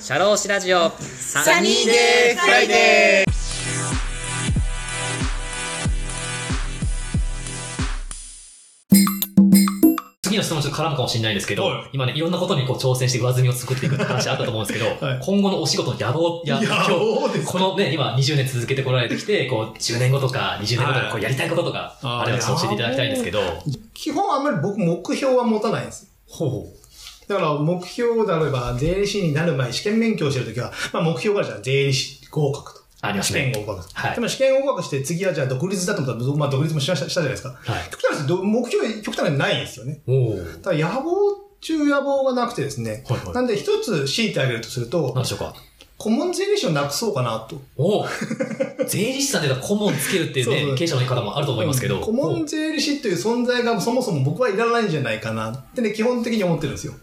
[0.00, 0.90] シャローシラジオ。
[0.90, 3.32] サニーデーフライデー。
[10.22, 11.90] 次の質問ちょっと絡むかもしれないですけど、はい。
[11.92, 15.20] 今ね、いろんなことにこう挑戦して上積みを作っていくって話あったと思うんですけど、はい。
[15.22, 16.66] 今後のお仕事の野望や野
[16.98, 23.38] 望ですかこのね、今20年続けてこられてきて、こう10年後とか20年後とかこうやりたいこととか、あればちょっと教えていただきたいんですけど、
[23.94, 26.12] 基本あんまり僕目標は持たないんです。
[26.26, 26.66] ほ
[27.28, 31.62] だから目標であれば、税理士になる前、試験勉強してるときは、まあ目標がじゃん。
[31.62, 32.80] 税理士合格と。
[32.80, 33.94] 試ありますね験合格と。
[33.94, 37.48] はいでも試験合格して次はじゃあ独立だと思ったら、まあ独立もしましたしたじゃないですか。
[37.48, 37.90] はい。
[37.90, 40.00] 極端にど目標、極端にないんですよね。
[40.06, 40.60] おー。
[40.60, 41.12] ただ野望
[41.60, 43.04] 中野望がなくてですね。
[43.08, 45.54] はいはいなんで一つ強いてあげるとすると何、でしょうか？
[45.98, 47.60] 顧問税理士をなくそうかなと。
[47.76, 52.00] おー税理士さんで顧問つけるっていうそうそうね、経営者の方もあると思いますけど。
[52.00, 56.94] 顧問税理士という存在がそもそも僕はいらないんじゃないかなってね、基本的に思ってるんですよ。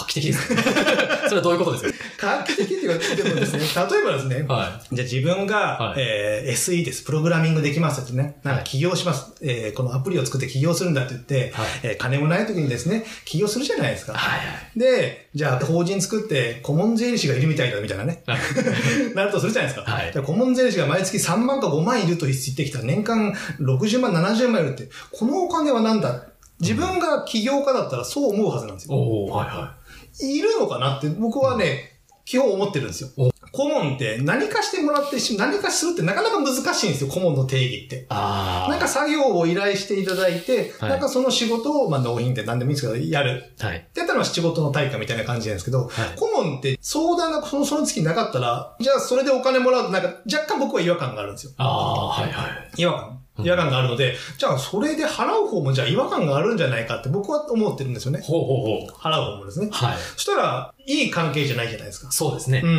[0.00, 0.62] 画期的ですね。
[1.28, 7.02] それはどういうことです画期的って言われてもですね、 例えばですね、かはじゃあ自分が、はいえー SE です。
[7.02, 8.36] プログラミングできますってね。
[8.42, 9.32] なんか起業します。
[9.42, 14.12] えーこのアプリを作って起業するんだって言って、はいえー金もない時にですね、起業するじゃないですか。
[14.12, 14.16] い。
[14.16, 14.44] はいは
[14.76, 14.78] い。
[14.78, 18.22] で、じゃあ法人作って顧問税理士がいるみたいだみたいなね。
[19.14, 19.90] なるとするじゃないですか。
[19.90, 26.24] はい顧問税理士が毎月3万か5万いると言ってきたら年間60万、70万いるって、このお金は何だ？
[26.60, 28.94] 自分が起業家だったらそう思うはずなんですよ。
[28.96, 29.77] おー、はいはい
[30.20, 33.30] るのかなって僕はね、基本思ってるんですよお。
[33.52, 38.06] 顧問って何かしてもらってし、何かするってなかなか難しいんですよ、顧問の定義って。
[38.10, 43.54] なんか作業を依頼していただいて、はいなんかその仕事を、まあ納品って何でもいいんですけど、やる。
[43.58, 43.78] はい。
[43.78, 51.52] ってやったら仕事の対価みたいな感じなんですけど、はい顧問って相談がそのその月なかったら、じゃあそれでお金もらうとなんか若干僕は違和感があるんですよ。
[51.56, 52.70] あー、はいはい。
[52.76, 58.20] 違和感違和感があるので、じゃあそれで払う方もじゃあ違和感があるんじゃないかって僕は思ってるんですよね。
[58.22, 58.90] ほうほうほう。
[58.92, 59.68] 払う方もですね。
[59.70, 59.98] はい。
[59.98, 62.10] そしたら、いい関係じゃないじゃないですか。
[62.10, 62.62] そうですね。
[62.64, 62.70] うん。
[62.70, 62.74] う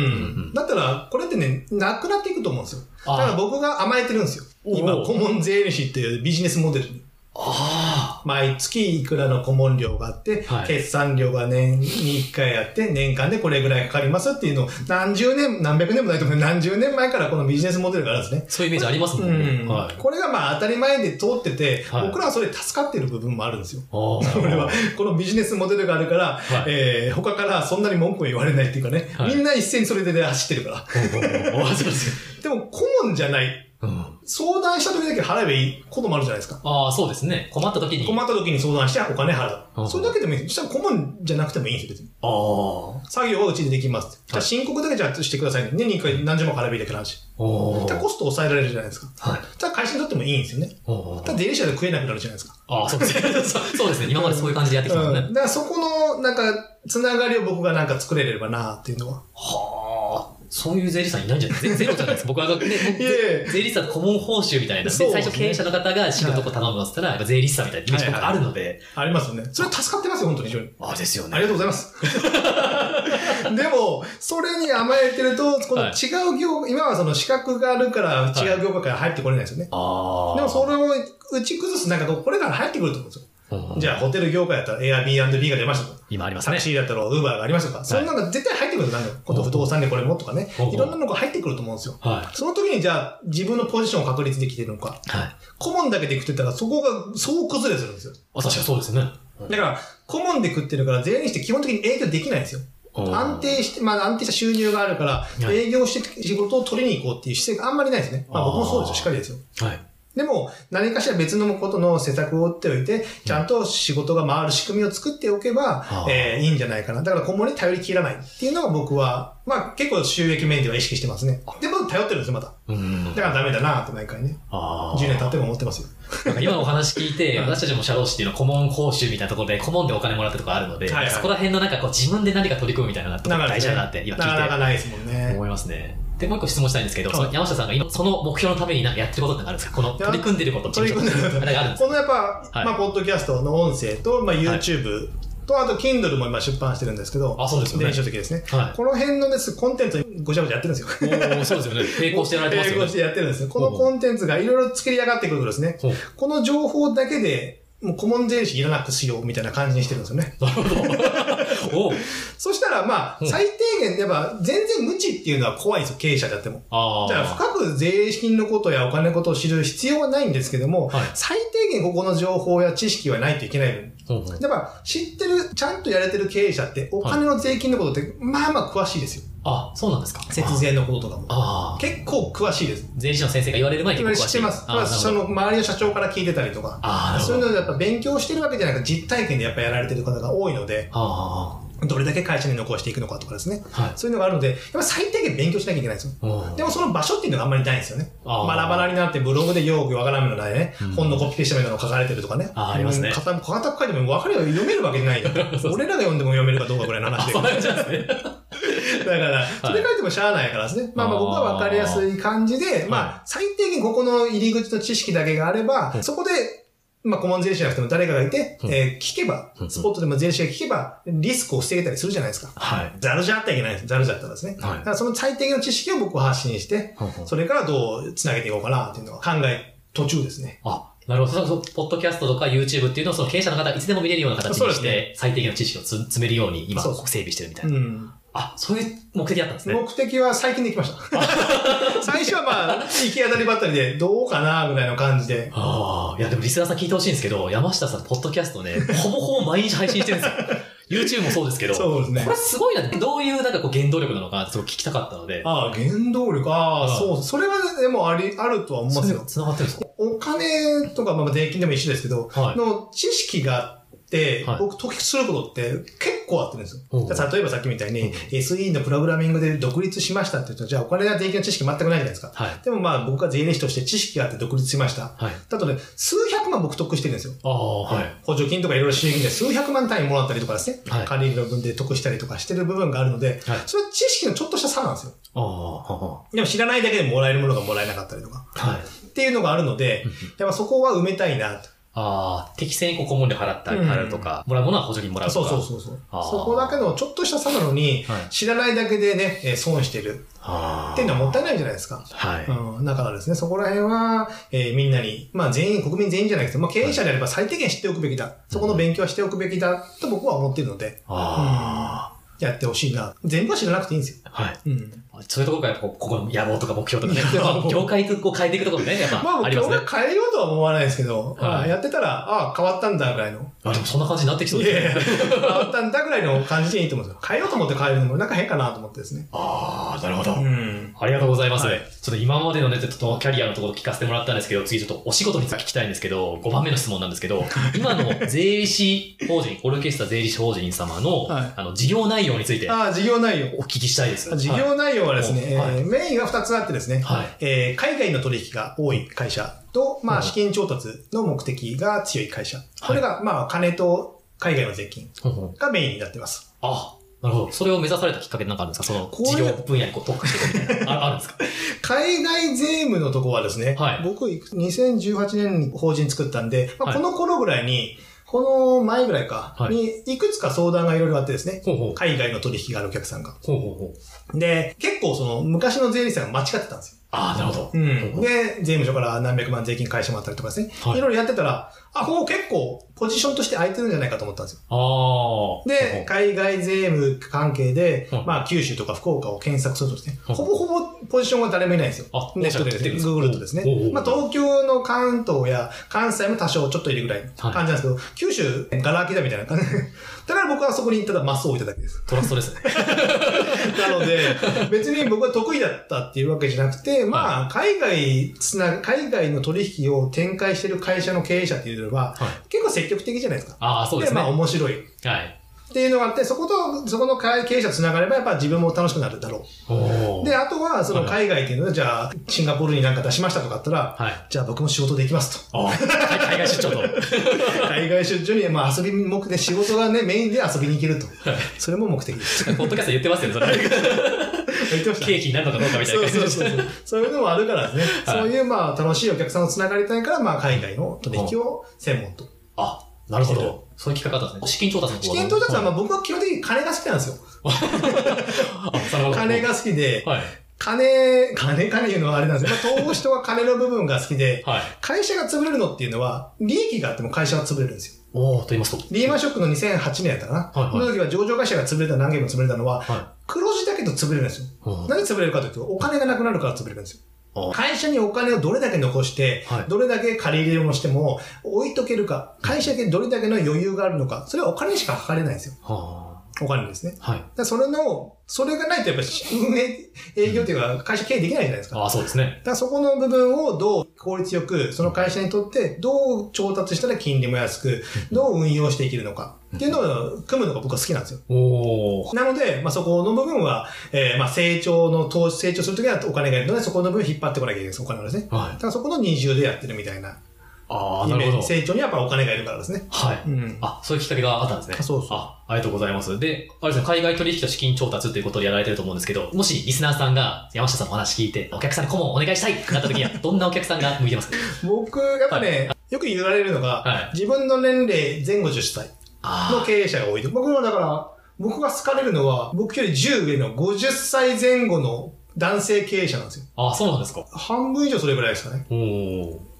[0.50, 2.82] んだったら、これってね、なくなっていくと思うんですよ。
[3.06, 4.44] だから僕が甘えてるんですよ。
[4.64, 7.02] 今、顧問税理士っていうビジネスモデルに。
[7.34, 18.44] あ毎月いくらの顧問料があって、はい決算料が年に1回あって、年間でこれぐらいかかりますっていうのを、何十年、何百年もないと思う何十年前からこのビジネスモデルがあるんですね。
[18.46, 18.50] あ。
[18.50, 19.64] そういうイメージありますもうんね。
[19.64, 19.68] ん。
[19.68, 19.94] はい。
[19.96, 23.82] これがまあ当たり前で通ってて、はい僕らはそれ助かってる部分もあるんですよ。
[23.90, 30.84] これは、このビジネスモデルがあるから、はいえー他からそんなに文句も言われないっていうかね、はいみんな一斉にそれで走ってるから。
[32.42, 33.69] でも顧問じゃない。
[33.82, 34.18] うん。
[34.26, 36.60] 相談した時だけ払えばいいこともあるじゃないですか。
[36.62, 37.48] ああ、そうですね。
[37.52, 38.06] 困った時に。
[38.06, 39.64] 困った時に相談してお金払う。
[39.76, 40.40] うんそれだけでもいい。
[40.42, 42.10] そしたら顧問じゃなくてもいいんですよ、別に。
[42.20, 43.10] ああ。
[43.10, 44.22] 作業はうちでできます。
[44.26, 45.70] じゃあ申告だけじゃあしてくださいね。
[45.72, 47.24] 年に1回何十万払えばいいだけの話。
[47.38, 49.30] おーじゃあコスト抑えられるじゃないですか。
[49.30, 49.40] はい。
[49.56, 50.76] じゃあ会社にとってもいいんですよね。
[50.84, 52.56] おーただ税理士だと食えなくなるじゃないですか。
[52.68, 53.22] ああ、そうですね。
[53.42, 54.06] そうですね。
[54.10, 55.20] 今までそういう感じでやってきたもんね。
[55.20, 55.32] うん。
[55.32, 56.42] だからそこの、なんか、
[56.88, 59.14] つながりを僕がなんか作れればなっていうのは。
[59.14, 59.69] はあ。
[60.52, 61.60] そういう税理士さんいないんじゃない？
[61.60, 62.26] ゼゼロじゃないです。
[62.26, 62.56] 僕はね、
[63.48, 64.90] 税理士さん顧問報酬みたいな。
[64.90, 68.80] ね最初経営者の方が仕事を頼むのって言ったら、やっぱ税理士さんみたいなイメージ僕あるので。
[68.96, 69.44] ありますよね。
[69.52, 70.68] それは助かってますよ、本当に非常に。
[70.80, 71.94] ああ、ですよありがとうございます。
[73.54, 79.68] でも、それに甘えてると、このはい違う業、今はその資格があるから違う業界から入ってこれないですよね。
[79.70, 80.36] ああ。
[80.36, 80.88] でもそれを
[81.32, 83.29] 打ち崩すなんかこれから入ってくると思うんですよ。
[83.50, 86.00] うんじゃあ、ホテル業界だったら Airbnb が出ましたとか。
[86.10, 86.62] 今ありますねタク。
[86.62, 87.84] シーだったら Uber がありましたとか。
[87.84, 91.98] そんなのが絶対入ってくるとなんか、こと不動産でこれもとかねいろんなのが入ってくると思うんですよ。
[92.00, 95.00] はその時にじゃあ、自分のポジションを確立できているのか。
[95.06, 95.10] い。
[95.10, 95.36] はい。
[95.58, 98.12] 顧問だけで食ってたら、そこが総崩れするんですよ。
[98.34, 99.02] あ確かにそうですね。
[99.48, 102.60] だから、顧問で食ってるから、税理士って基本的に営業できないんですよ。
[102.92, 105.12] 安定して、まあ安定した収入があるから、
[105.46, 108.26] はい営業して仕事を取りに行こうっていう姿勢があんまりないですね。
[108.30, 109.38] まあ僕もそうですよ、しっかりですよ。
[109.60, 109.80] はい。
[110.16, 117.02] でも、何かしら別のことの施策を打っておいて、ちゃんと仕事が回る仕組みを作っておけば、あーえーいいんじゃないかな。
[117.02, 121.42] だから顧問に頼り切らないっていうのが僕は、まあ結構収益面では意識してますね。
[121.60, 122.52] でも頼ってるんですよ、また。
[122.66, 123.14] うん。
[123.14, 124.36] だからダメだなって毎回ね。
[124.50, 124.98] ああ。
[124.98, 125.88] 10年経っても思ってますよ。
[126.26, 135.32] なんか今のお話聞いて、私たちも社労士っていうのは顧問報酬みたいなところで顧問でお金もらったところあるので、はいはいそこら辺のなんかこう自分で何か取り組むみたいなところが大事だなって今なかなか聞いないですもんてね。
[135.34, 135.99] 思いますね。
[136.20, 139.76] で、もう一個質問したいんですけど、山下さんが今その目標のためになんかやってることってあるんですか？
[139.76, 145.08] この取り組んでること取り組んでることあれがあるんですこのやっぱ、はいまあ、ポッドキャストの音声と、まあ、YouTube
[145.46, 148.44] と、あと、Kindle も今出版してるんですけど、あそうですよね電子書籍ですね。
[148.46, 150.88] はいこの辺のです、コンテンツごちゃごちゃやってるんですよ。
[150.88, 151.88] おーそうですよね。
[151.98, 152.78] 並行してやられてますよね。
[152.78, 153.48] 並行してやってるんですよ。
[153.48, 155.78] このコンテンツがいろいろ作り上がってくるとですね、
[156.16, 160.36] この情報だけで、もう顧問税理士いらなくしようみたいな感じにしてるんですよね。
[160.38, 160.82] なるほど。
[162.38, 163.46] そしたら、まあ、うん最
[163.80, 166.62] 低限、やっぱ、全然無知っていうのは怖いんですよ、経営者であっても。
[166.70, 167.34] あだからあ。
[167.34, 179.22] 深く税金のことやお金のことを知る必要はないんですけども、はい最低限ここの情報や知識はないといけないほうほうやっぱ知ってる、ちゃんとやれてる経営者って、お金の税金のことって、まあまあ詳しいですよ。
[179.44, 180.20] あ、そうなんですか。
[180.30, 181.26] 節税のこととかも。
[181.28, 181.80] ああ。
[181.80, 182.90] 結構詳しいです。
[182.96, 184.32] 税理士の先生が言われる前に結構詳しい。
[184.32, 184.64] 知ってます。
[184.66, 185.12] あそ。
[185.12, 187.18] の周りの社長から聞いてたりとか。
[187.20, 193.62] そういうのでやっぱ勉強してるわけじゃなくて実体験でやっぱやられてる方が多いので、あどれだけ会社に残していくのかとかですね。
[193.72, 193.92] あ、はい。
[193.96, 196.12] そういうのがあるので、やっぱ最低限勉強しなきゃいけないんですよ。
[196.22, 198.12] おでもその場所っていうのがあんまりないんですよね。
[198.24, 202.50] バラバラになってブログでよくわからんのないね、うん本のコピペしたみたいなの書かれてるとかね。
[202.54, 205.30] あーありますねうん片片っ書いても分かるよ、読めるわけないよ。
[205.72, 207.32] 俺らが読んでも読めるかどうかぐらいの話
[207.88, 208.06] で。
[209.04, 210.92] だから、それ書いてもしゃあないからですね。
[210.94, 216.59] まあまあ僕は分かりやすい感じで、まあ最低限ここの入り口の知識だけがあれば、そこで、
[217.02, 222.52] まあ顧問税理士じゃなくても誰かがいて、うんえー聞けばう、んスポットでも税理士が聞けば、リスクを防げたりするじゃないですか。
[222.54, 222.92] はい。
[223.00, 223.86] ザルじゃあったらいけないです。
[223.86, 224.56] ザルじゃったらですね。
[224.60, 226.94] はいだからその最低限の知識を僕は発信して、
[227.24, 230.60] それからどう繋げていこうかなっていうのは考え途中ですね。
[230.64, 231.38] あ、なるほど。
[231.38, 237.76] そうそうポッドキャストとか YouTube っていうのをその経営者の方がいつでも見れるような形にして、そうですね最低限の知識をつ詰めるように今整備してるみたいな。
[237.76, 238.12] うん。
[238.32, 239.74] あ、そういう目的だったんですね。
[239.74, 241.20] 目的は最近できました。
[242.02, 245.50] 最初はまあ、行き当たりばったりで、どうかなぐらいの感じで。
[245.52, 250.56] ああ、いやでもリスナーさん聞いてほしいんですけど、山下さん、ポッドキャストね、ほぼほぼ毎日配信してるんですよ。
[251.20, 257.22] YouTube もそうですけど、そうですねこれすごいなって、どういうなんかこう原動力なのかなってすごい聞きたかったので、ああ、原動力、ああ、はいそう。
[257.22, 259.22] それはでもあり、あるとは思いますよ。
[259.26, 259.86] 繋がってるんですか？
[259.98, 267.30] お金とか、まあ税金でも一緒ですけど、はいの知識があって、はい僕得することって結構あってるんですよ。
[267.32, 272.30] 例えばさっきみたいに、うん SE のプログラミングで独立しましたって言うと、じゃあお金や税金の知識全くないじゃないですか。
[272.34, 272.64] はい。
[272.64, 275.14] でもまあ僕は税理士として知識があって独立しました。
[275.16, 275.32] はい。
[275.48, 277.34] だとね、数百万僕得してるんですよ。
[277.42, 278.16] はい。
[278.22, 280.80] 補助金とかいろいろ収益で数百万単位もらったりとかですね。
[280.88, 285.12] はい管理費の分で得したりとかしてる部分があるので、はいそれは知識のちょっとした差なんですよ。
[286.32, 288.46] でも知らないだけでもらえるものがもらえなかったりとか。
[288.54, 288.70] は。
[288.72, 288.80] はい。
[288.80, 290.04] っていうのがあるので、
[290.38, 291.68] やっぱそこは埋めたいなと。
[291.92, 295.50] ああ、適正にこう顧問料払ったり、うん払うとか、もらうものは補助金もらうとそうか。
[295.50, 295.98] そうそうそう。
[296.10, 300.92] そこだけのちょっとした差なのに、はい知らないだけでね、えー損してるああ。
[300.92, 302.02] っていうのはもったいないじゃないですか。
[302.08, 302.46] はい。
[302.46, 308.36] うん、だからですね、そこら辺は、えーみんなに、まあ全員、国民全員じゃなくて、まあ経営者であれば最低限知っておくべきだ。
[308.48, 312.09] そこの勉強はしておくべきだと僕は思っているので、あ
[312.40, 313.14] やってほしいな。
[313.24, 314.30] 全部は知らなくていいんですよ。
[314.32, 314.42] あ。
[314.42, 314.58] はい。
[314.66, 315.04] うん。
[315.28, 319.76] そういうところがやっぱこうここの野望とか目標とかね業界を変えていくところね、やっぱまあ、ありますね。
[319.90, 323.40] 変えようとは思わないですけど、はいあやってたら、ああ、変わったんだぐらいの。
[323.64, 325.28] あ、でもそんな感じになってきそういですね。
[325.30, 327.20] 変わったんだぐらいの感じでいいと思うんですよ。
[327.26, 329.28] 変えようと思って変えるのもなんか変かなと思ってですね。
[329.32, 330.34] ああ、なるほど。
[330.36, 330.94] うん。
[330.98, 331.66] ありがとうございます。
[331.66, 337.44] はいちょっと今までのね、ちょっとキャリアのところ聞かせてもらったんですけど、次ちょっとお仕事について聞きたいんですけど、5番目の質問なんですけど、
[337.76, 343.46] 今の税理士法人、オルケストラ税理士法人様の、はいあの、事業内容についてああ、事業内容。
[343.58, 344.34] お聞きしたいです。
[344.36, 352.58] 事業内容はですね、はいえーメインが2つあってですね、はいえー海外の取引が多い会社と、まあ、うん資金調達の目的が強い会社。
[352.86, 355.10] これが、まあ、金と海外の税金
[355.58, 356.54] がメインになってます。
[356.62, 357.52] あ、なるほど。
[357.52, 358.94] それを目指されたきっかけなんかあるんですか？
[358.94, 360.92] その事業分野にこう特化していくみたいな。
[360.92, 361.36] あ あるんですか？
[361.82, 367.98] 海外税務のとこはですね、はい僕、2018年に法人作ったんで、まあ、はいこの頃ぐらいに、
[368.30, 371.62] この前ぐらいか、はいに、いくつか相談がいろいろあってですね。
[371.96, 373.34] 海外の取引があるお客さんが。
[374.32, 376.99] で、結構その、昔の税理士さんが間違ってたんですよ。
[377.12, 377.70] ああ、なるほど。
[377.74, 378.20] うん。
[378.20, 380.70] で、税務署から何百万税金返してもらったりとかですね。
[380.82, 384.60] はいいろいろやってたら、あ、ここ結構ポジションとして空いてるんじゃないかと思ったんですよ。
[384.68, 385.68] ああ。
[385.68, 392.06] で、海外税務関係でうん、まあ、九州とか福岡を検索するとですね、うんほぼほぼポジションは誰もいないんですよ。
[392.12, 393.56] あネットで出てるんですか Google とです。
[393.56, 399.64] ねまあ、東京の関東や関西も多少ちょっといるぐらい感じなんですけど、九州、ガラ空きだみたいな感じ。
[400.30, 402.02] だから僕はそこにただマスを置いただけです。
[402.06, 402.60] トラストですね。
[403.78, 404.36] なので、
[404.70, 412.48] 別に僕は得意だったっていうわけじゃなくて、まあ、海外つな、海外の取引を展開してる会社の経営者っていうのは、はい。
[412.48, 413.56] 結構積極的じゃないですか。
[413.58, 414.20] ああ、そうですね。
[414.20, 414.72] まあ、面白い。
[414.72, 414.78] は
[415.18, 415.39] い。
[415.70, 420.24] っていうのがあって、そこと、そこの経営者と繋がれば、やっぱ自分も楽しくなるだろう。
[420.26, 424.26] で、あとは、その海外っていうのは、じゃあ、シンガポールになんか出しましたとかあったら、はい。
[424.28, 425.68] じゃあ僕も仕事できますと。
[425.68, 426.78] 海外出張と。
[427.70, 431.06] 海外出張に、まあ遊び目的で仕事がね、メインで遊びに行けると。
[431.56, 432.44] それも目的です。
[432.56, 433.46] ポッドキャスト言ってますよね、それ。
[433.56, 436.66] 言ってましたケーキになるのかどうかみたいな感じでそうそうそう。
[436.84, 437.82] そういうのもあるからですね。
[438.06, 442.24] はいそういうまあ楽しいお客さんをつながりたいから、まあ海外の取引を専門と。
[442.56, 443.69] あ、なるほど。
[443.80, 444.52] そういう企画だったんですね。
[444.52, 447.14] 資金調達の方資金調達はまあ僕は基本的に金が好きなんですよ。
[449.14, 450.22] 金が好きで、はい。
[450.58, 452.74] 金、金、金言うのはあれなんですよ。
[452.74, 454.62] まあ投資とは金の部分が好きで、 はい。
[454.82, 458.02] 会社が潰れるのっていうのは、利益があっても会社は潰れるんですよ。
[458.12, 458.84] おー、と言いますと。
[458.90, 460.60] リーマンショックの2008年やったかな？
[460.60, 464.86] はいはいこの時は上場会社が潰れた何件も潰れたのは、は黒字だけど潰れるんですよ。
[464.90, 467.00] 何で潰れるかというと、お金がなくなるから潰れるんですよ。
[467.34, 475.54] あ会社にお金をどれだけ残して、はいどれだけ借り入れをしても、置いとけるか、会社にどれだけの余裕があるのか、それはお金にしか測れないんですよ。
[475.62, 476.10] は
[476.42, 476.94] お金ですね。
[477.00, 477.12] あ。
[477.12, 477.44] はい。
[477.44, 481.78] それの、それがないとやっぱり運営、営業っていうか会社経営できないじゃないですか。
[481.78, 482.40] ああ、そうですね。
[482.44, 487.82] だそこの部分をどう効率よく、その会社にとってどう調達したら金利も安く、
[488.12, 491.20] どう運用していけるのかっていうのを組むのが僕は好きなんですよ。
[491.28, 492.14] おー。
[492.14, 498.28] なので、まあ、そこの部分は、えーまあ、成長の投資、成長するときはお金がいるので、そこの部分引っ張ってこなきゃいけないです、お金をですね。
[498.30, 498.58] はいだ。
[498.58, 500.16] からそこの二重でやってるみたいな。
[500.72, 501.42] ああ、なるほど。
[501.42, 502.86] 成長にはやっぱお金がいるからですね。
[502.90, 503.22] はい。
[503.26, 503.58] うん。
[503.60, 504.76] あ、そういうきっかけがあったんですね。
[504.80, 506.20] そうそうあ、ありがとうございます。
[506.20, 514.30] で、あれですね、海外取引と資金調達ということでやられてると思うんですけど、もしリスナーさんが山下さんのお話聞いて、お客さんに顧問お願いしたいってなった時には、 どんなお客さんが向いてます？
[514.30, 518.90] か僕、やっぱね、よく言われるのが、はい自分の年齢前後10歳
[519.22, 520.30] のあ経営者が多いと。
[520.30, 526.44] 僕もだから、僕が好かれるのは、僕より10上の50歳前後の男性経営者なんですよ。
[526.56, 527.24] あ、あ、そうなんですか。
[527.32, 528.66] 半分以上それぐらいですかね。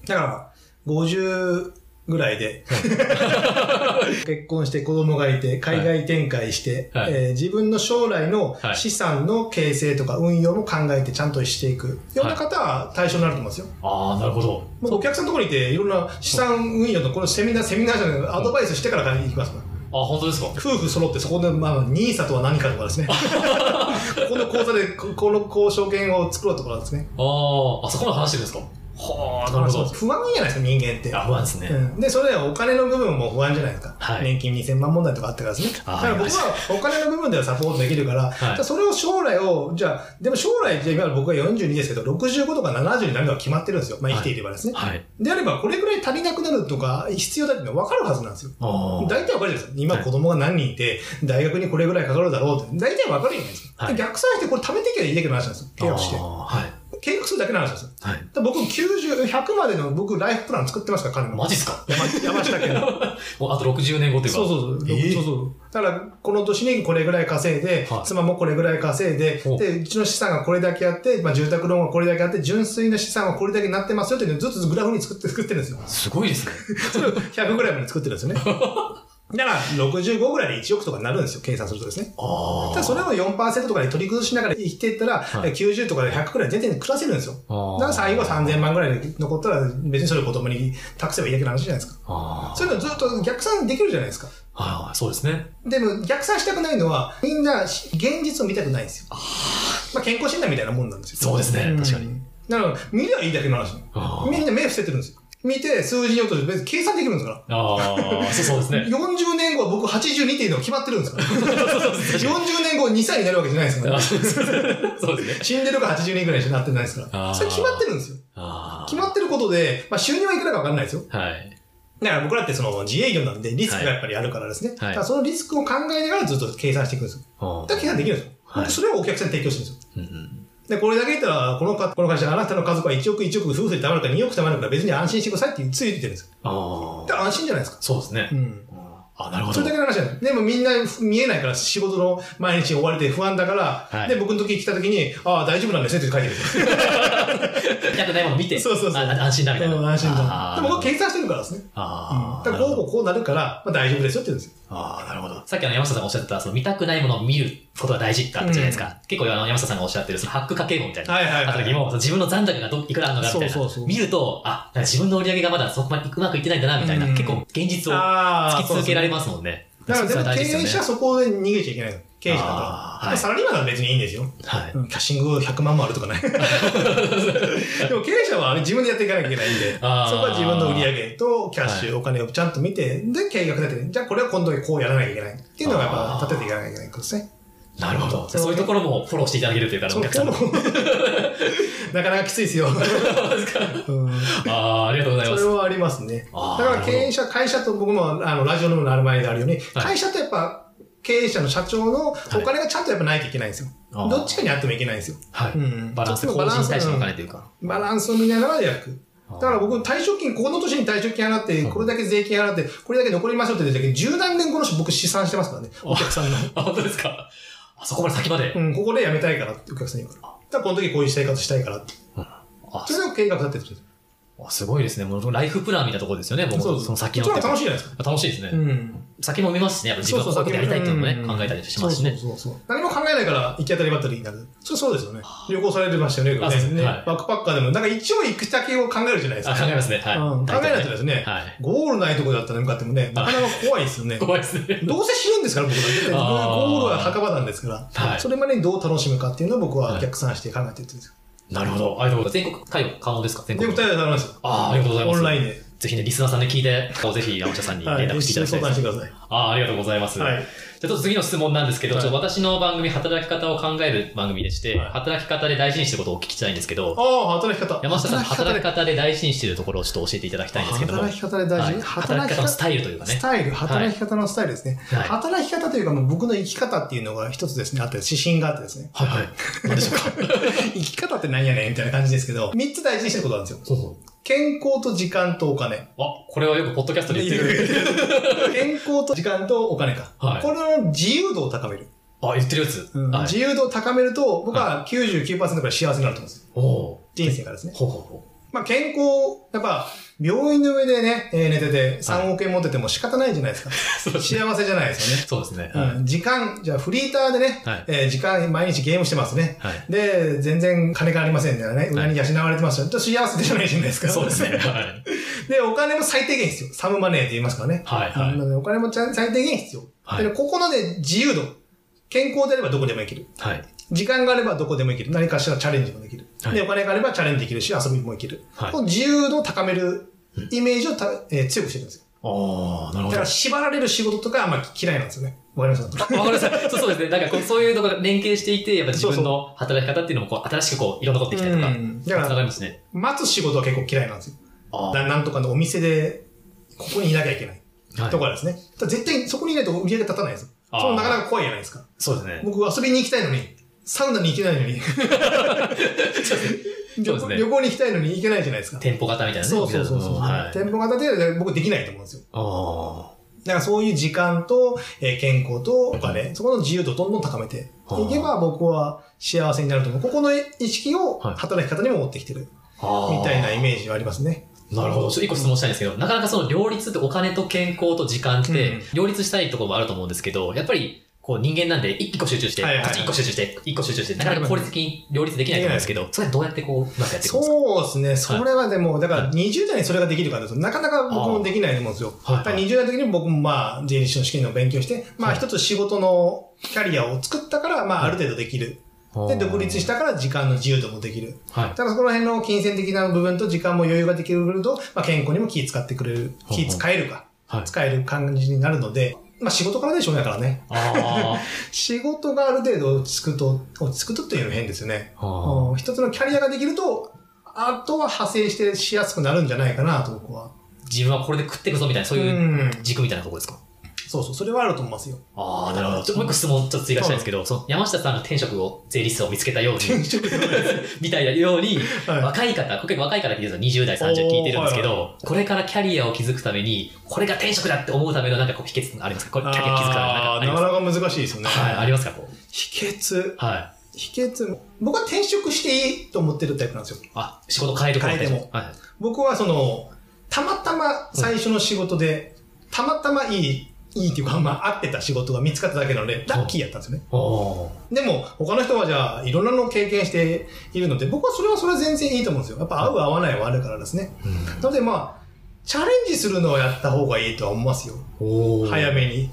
[0.05, 0.51] だから、
[0.85, 1.73] 50
[2.11, 2.63] ぐらいで、
[4.25, 13.67] 結婚して子供がいて、海外展開して、はいえー自分の将来のはい資産の形成とか運用も考えてちゃんとしていくような方は対象になると思うんですよ。
[13.81, 14.47] ああ、なるほど。
[14.81, 19.63] もうお客さんのところにいて、いろんな資産運用のこのセミナー、セミナーじゃないアドバイスしてから行きますから。
[19.99, 20.47] あ、本当ですか？
[20.57, 23.07] 夫婦揃ってそこで、まあ、ニーサとは何かとかですね。
[23.07, 23.13] こ
[24.29, 27.07] この講座でここの交渉権を作ろうとかですね。
[27.17, 28.59] ああ、あそこまで話してるんですか？
[29.01, 29.85] はあ、なるほど。
[29.85, 31.15] 不安じゃないですか、人間って。
[31.15, 31.67] あ、不安ですね。
[31.69, 33.95] うん、で、それはお金の部分も不安じゃないですか。
[33.97, 35.81] はい年金2000万問題とかあったからですね。
[35.85, 43.97] あだから僕はお金の部分ではサポートできるから、いじゃあそれを将来を、じゃあ、でも将来、じゃあ今僕は42ですけど、65とか70になるのは決まってるんですよ。
[44.01, 44.73] まあ生きていればですね。
[44.75, 45.03] はい。
[45.19, 48.51] であれば、これぐらい足りなくなるとか、必要だっていうのは分かるはずなんですよ。
[49.09, 49.71] 大体わかるじゃないですか。
[49.75, 52.77] 今はい子供が何人いて、大学にこれぐらいかかるだろうって。
[52.77, 53.85] 大体わかるじゃないですか。
[53.85, 55.69] はいで逆算してこれ貯めていけばいいだけの話なんですよ。
[55.75, 56.80] 契約してはい。
[57.01, 57.89] 契約するだけなんですよ。
[58.01, 58.23] はい。
[58.35, 61.35] 僕90、100までの僕ライフプラン作ってますから、彼の。
[61.35, 61.85] マジっすか？
[61.87, 62.81] 山山下家の。
[63.39, 64.37] もうあと60年後というか。
[64.37, 64.79] そうそうそう。
[64.87, 65.51] えーそうそう。
[65.71, 75.79] だから、この年にこれぐらい稼いで、はい妻もこれぐらい稼いで、で、うちの資産がこれだけあって、まあ住宅ローンがこれだけあって、純粋な資産はこれだけになってますよっていうのをずっとグラフに作って、作ってるんですよ。
[75.87, 76.51] すごいですね。
[76.91, 78.41] それを100ぐらいまで作ってるんですよね。
[79.33, 82.13] だから、65ぐらいで1億とかになるんですよ、計算するとですね。
[82.17, 87.35] あただそれを4%とかで取り崩しながら生きていったら、はい90とかで100ぐらい全然暮らせるんですよ。
[87.49, 87.77] あ。
[87.79, 91.99] だから最後3000万ぐらいで残ったら、別にそれを子供に託せばいいだけの話じゃないですか。
[92.07, 94.27] あそういうのずっと逆算できるじゃないですか。
[94.53, 94.63] あ。
[94.63, 95.47] はいはい、そうですね。
[95.65, 99.07] でも逆算したくないのは、みんなし現実を見たくないんですよ。
[99.93, 101.17] まあ健康診断みたいなもんなんですよ。
[101.31, 102.21] そうですねん確かに。
[102.49, 103.75] だから、見りゃいいだけの話。
[104.29, 105.20] みんな目伏せてるんですよ。
[105.43, 107.57] 見て、数字に落として別に計算できるんですから。
[107.57, 108.85] ああ、そうですね。
[108.87, 111.25] 40年後は僕82っていうのが決まってるんですから。
[111.27, 113.99] 40年後2歳になるわけじゃないですからあ。
[114.01, 114.27] そうで
[115.23, 115.39] すね。
[115.41, 117.33] 死んでるか82ぐらいになってないですから。
[117.33, 118.17] それ決まってるんですよ。
[118.87, 121.03] 決まってることで、まあ収入はいくらかわかんないですよ。
[121.09, 121.57] はい。
[122.01, 124.75] だから僕らってその自営業なんでリスクがやっぱりあるからですね。
[124.77, 127.23] はいそのリスクを考えながらずっと計算していくんですよ。
[127.39, 128.33] あだから計算できるんですよ。
[128.45, 129.91] はいでそれをお客さんに提供してるんですよ。
[129.97, 130.40] うんうん
[130.71, 136.27] で、これだけ言ったら、このかこの会社、あなたの家族は1億1億夫婦で貯まるから2億貯まるから別に安心してくださいってついててるんですよ。
[136.43, 137.25] ああ。
[137.25, 137.81] 安心じゃないですか。
[137.81, 138.35] そうですねう。
[138.35, 138.61] ん。
[139.17, 139.71] あなるほどそれだ。
[139.73, 140.19] けの話じゃない。
[140.21, 146.35] でもみんな見えないから仕事の毎日追われて不安だから、はいで、僕の時来た時に、ああ、大丈夫なんですねって書いてる。
[147.93, 149.75] 痛くないもの見て、そうそうそうあ安心だみたいな。
[149.75, 150.55] うん安心だ。
[150.55, 151.65] でも僕計算してるからですね。
[151.75, 152.45] ああ。
[152.45, 154.60] だからこうこうこうなるから、まあ大丈夫ですよって言うんですよ。
[154.73, 155.43] ああ、なるほど。
[155.45, 158.97] さっきあの山下さんがおっしゃってた、その見たくないものを見ることが大事ってあったじゃないですか。
[159.07, 161.13] 結構あの山下さんがおっしゃってる、そのハック家計簿みたいな。
[161.13, 163.53] はいはいはいあった時も、自分の残高がどいくらあるのかみたいな。
[163.53, 167.05] そうそうそう見ると、あ、自分の売り上げがまだそこまでうまくいってないんだな、みたいな。
[167.05, 169.67] うん結構現実をあ突き続けられますもんね。
[169.85, 170.81] だからでも経営者。
[170.81, 171.99] そこで逃げちゃいけないの。
[172.21, 172.59] 経営者だから。
[172.59, 174.31] あーはいサラリーマンなら別にいいんですよ。
[174.45, 174.71] はい。
[174.75, 176.21] うんキャッシング100万もあるとかね。
[176.21, 176.29] で
[177.95, 185.33] も経営者はあれ自分でやっていかなきゃいけないんで、そこは自分の売り上げとキャッシュ、お金をちゃんと見て、で、計画立てて、じゃあこれは今度こうやらなきゃいけない。
[185.33, 187.29] っていうのがやっぱ立てていかなきゃいけないことですね。
[187.79, 188.29] なるほど。
[188.29, 190.33] そういうところもフォローしていただけるというか、お客さんの。
[191.93, 192.67] なかなかきついですよ。
[193.87, 194.11] うん
[194.47, 195.43] ああ、ありがとうございます。
[195.43, 196.27] それはありますね。
[196.31, 200.60] だから経営者、会社と僕もあのラジオのなる前であるように、はい会社とやっぱ
[201.03, 203.69] 経営者の社長のお金がちゃんとやっぱないといけないんですよ。
[203.93, 205.17] あーどっちかにあってもいけないんですよ。
[205.31, 205.51] はい。
[205.53, 206.21] うんバランス、
[206.69, 207.49] 対してのお金というか。
[207.61, 208.99] バランスを見ながら焼く。
[209.29, 215.69] あーだから僕、退職金、ここの年に退職金払って、これだけ税金払って、これだけ残りますよって言って、十何年後の僕試算してますからね。
[215.83, 216.37] お客さんの。
[216.55, 217.29] あ、本当ですか？
[217.77, 218.53] あそこまで先まで。
[218.53, 220.33] うん、ここで辞めたいからってお客さんに言うから。
[220.33, 221.93] だからこの時こういう生活したいからって。
[222.15, 223.77] あそれを計画立ててる。
[224.47, 225.05] あすごいですね。
[225.05, 226.45] もうライフプランみたいなところですよね。
[226.45, 228.03] もうその先のそ楽しいじゃないですか。
[228.03, 228.49] 楽しいですね。
[228.51, 229.03] うん。
[229.21, 229.89] 先も見ますしね。
[229.89, 232.17] やっぱ自分がこういうことやりたいっていうのもね、考えたりしますしね。
[232.17, 232.55] そうそう。
[232.67, 234.47] 何も考えないから行き当たりばったりになる。
[234.61, 235.21] それそうですよね。
[235.49, 236.39] 旅行されてましたよね。
[236.73, 239.63] ねはいバックパッカーでも、なんか一応行く先を考えるじゃないですあ、か。
[239.65, 239.99] 考えますね。
[239.99, 240.17] はい。
[240.17, 241.57] うん考えないとですね、はい。
[241.61, 244.17] ゴールないとこだったら向かってもね、なかなか怖いですよね。
[244.17, 244.79] 怖いですね。
[244.83, 245.83] どうせ死ぬんですから、僕ら。
[245.83, 251.13] 絶対あーゴールは墓場なんですから、はいそれまでにどう楽しむかっていうのを僕は逆算して考えてるんですよ。
[251.51, 252.01] なるほど。
[252.01, 252.51] ありがとうございます。
[252.51, 253.43] 全国対応可能ですか？
[253.45, 253.83] 全で、国二。
[253.83, 254.33] 人で頼みますよ。
[254.43, 255.17] ああ、ありがとうございます。
[255.17, 255.70] オンラインで。
[255.81, 258.07] ぜひね、リスナーさんで聞いて、ぜひ山下さんに連はい。
[258.07, 258.81] 絡していただきたいです相談して。
[258.83, 259.11] ください。
[259.29, 260.19] ああ、ありがとうございます。
[260.19, 260.45] はい。
[260.79, 267.79] じゃあちょっと次の質問なんですけど、はいちょっと私の番組、働き方を考える番組でして、はい働き方で大事にしてることをお聞きしたいんですけど、ああ、働き方。
[267.83, 270.99] 山下さん、働き方方で大事にしているところをちょっと教えていただきたいんですけども。
[270.99, 273.21] 働き方で大事、はい働き方のスタイルというかねス。
[273.21, 274.79] タイル、働き方のスタイルですね。
[274.91, 278.89] はい働き方というかもう僕の生き方っていうのが一つですね、あって、指針があってですね。
[278.93, 279.29] はいはい。
[279.65, 280.11] 何でしょうか？
[280.73, 283.59] 生き方って何やねんみたいな感じですけど、三つ大事にしてることなんですよ。
[283.63, 284.10] そうそう。
[284.23, 285.77] 健康と時間とお金。
[285.97, 287.67] あ、これはよくポッドキャストで言ってる。
[288.53, 290.11] 健康と時間とお金か。
[290.19, 291.87] はいこれの自由度を高める。
[292.21, 292.89] あ、言ってるやつ。
[292.93, 296.99] うんはい自由度を高めると、僕は99%くらい幸せになると思うんですよ。
[297.15, 297.73] 人生がですね。
[297.75, 298.99] ほうほうほまあ健康、
[299.53, 299.87] やっぱ、
[300.19, 303.69] 病院の上でね、えー寝てて3億円持ってても仕方ないじゃないですか。
[303.69, 303.73] う。
[304.11, 305.23] そう幸せじゃないですよね。
[305.25, 305.71] そうですね。
[305.73, 309.57] うん、時間、じゃあフリーターでね、はいえー時間、毎日ゲームしてますね。
[309.59, 309.91] はい。
[309.91, 311.89] で、全然金がありませんだよね。
[311.91, 312.87] 裏に養われてますよ。
[312.87, 314.09] 幸せじゃないじゃないですか。
[314.09, 314.49] そうですね。
[314.61, 314.81] は
[315.47, 315.49] い。
[315.49, 316.73] で、お金も最低限必要。
[316.73, 317.83] サムマネーって言いますからね。
[317.85, 319.83] はいはいなのでお金もちゃん最低限必要。
[320.03, 321.61] はいで、ここのね、自由度。
[322.11, 323.25] 健康であればどこでも行ける。
[323.39, 323.63] はい。
[323.91, 325.11] 時間があればどこでも行ける。
[325.11, 326.25] 何かしらチャレンジもできる。
[326.43, 328.43] はいで、お金があればチャレンジできるし、遊びも行ける。
[328.55, 330.11] はい自由度を高める
[330.51, 332.03] イメージをた、えー強くしてるんですよ。
[332.23, 333.25] ああ、なるほどだから。
[333.25, 335.37] 縛られる仕事とかはあんまり嫌いなんですよね。
[335.55, 335.97] わかります？
[335.97, 336.59] かわかりました。
[336.69, 337.09] そうそうですね。
[337.09, 342.83] なんかこう、そういうのが連携していて、やっぱ自分の働き方っていうのも、こう、新しくこう、いろんなことできたりとか、うんだからますね。
[342.93, 344.35] 待つ仕事は結構嫌いなんですよ。
[344.71, 346.25] あななんとかのお店で、
[346.77, 347.61] ここにいなきゃいけない。
[347.99, 348.55] あ、とかですね。
[348.77, 350.47] 絶対そこにいないと売り上げ立たないですよ。
[350.79, 351.85] そのなかなか怖いじゃないですか。
[351.97, 352.41] そうですね。
[352.45, 353.39] 僕遊びに行きたいのに、
[353.83, 354.79] サウナに行けないのに、
[357.03, 358.79] そうですね旅行に行きたいのに行けないじゃないですか。
[358.79, 359.55] 店舗型みたいなね。
[359.55, 360.57] そうそうそうそう、はい。
[360.57, 362.23] 店舗型で僕できないと思うんですよ。
[362.33, 363.11] あ
[363.45, 370.01] だからそういう時間と、えー健康とお金、そこの自由度をどんどん高めていけば僕は幸せになると思う。
[370.01, 372.47] ここの意識をはい働き方にも持ってきてる
[372.79, 373.09] あ。
[373.11, 374.47] みたいなイーメージはありますね。
[374.71, 375.09] なるほど。
[375.09, 382.63] ちょっと一個質問したいんですけど、なかなかその両立ってお金と健康と時間ってうん、両立したいところもあると思うんですけど、やっぱり、こう人間なんで一個集中して、
[382.93, 387.43] 一個集中して、一個集中して、なかなか効率的に両立できないと思うんですけど、それどうやってこう、うまくやっていくんですか？
[387.43, 388.15] そうですね。
[388.15, 392.13] それはでも、だから20代にそれができるかというと、なかなか僕もできないと思うんですよ。
[392.23, 398.81] はいだから20代の時に僕もまあ、税理士の試験の勉強して、まあはい一つ仕事のキャリアを作ったから、まあある程度できる。
[399.27, 401.37] で、独立したから時間の自由度もできる。
[401.51, 401.75] はい。
[401.75, 406.33] ただそこら辺の金銭的な部分と時間も余裕ができると、まあ健康にも気使ってくれる。
[406.49, 407.25] 気使えるか。
[407.47, 407.63] はい。
[407.65, 410.63] 使える感じになるので、まあ仕事からでしょうね、だからね。
[410.69, 411.37] あ
[411.71, 415.13] 仕事がある程度落ち着くと、落ち着くとっていうのも変ですよね。
[415.77, 417.11] 一つのキャリアができると、
[417.45, 420.45] あとは派生してしやすくなるんじゃないかなと僕は。
[420.45, 420.49] ー。
[420.89, 422.21] 自分はこれで食っていくぞみたいな、そうう。
[422.21, 423.59] いうん軸みたいなところですか？
[424.11, 425.17] そうそう、それはあると思いますよ。
[425.37, 426.03] ああ、なるほど。
[426.03, 430.37] ちょっともう一個質問ちょっと追加したいんですけど、その山下さんが転職を、税理士を見つけたように、転職で
[430.99, 433.83] み たいなように、はい若い方、結構若い方聞いてるんですよ。
[433.83, 439.31] 20代、30聞いてるんですけおーはいど、これからキャリアを築くために、これが転職だって思うためのなんかこう秘訣ありますか？
[439.31, 441.47] これキャリア築くためのなんかなかなか難しいですよね。
[441.47, 442.35] はい、ありますかこう？
[442.51, 443.35] 秘訣？
[443.37, 443.97] はい。
[443.97, 444.57] 秘訣。
[444.79, 446.97] 僕は転職していいと思ってるタイプなんですよ。
[447.13, 448.65] あ、仕事変える変えてもはい。
[448.99, 449.89] 僕はその、
[450.29, 452.35] たまたま最初の仕事で、
[452.71, 457.03] たまたまいい、いいっていうか、まあ合ってた仕事が見つかっただけなので、ラッキーやったんですよね。
[457.91, 462.59] でも、他の人はじゃあ、いろんなのを経験しているので、僕はそれはそれは全然いいと思うんですよ。
[462.59, 464.15] やっぱ合う合わないはあるからですね。
[464.25, 465.20] うんなのでまあ、
[465.63, 467.95] チャレンジするのをやった方がいいとは思いますよ。
[468.67, 469.29] 早めに。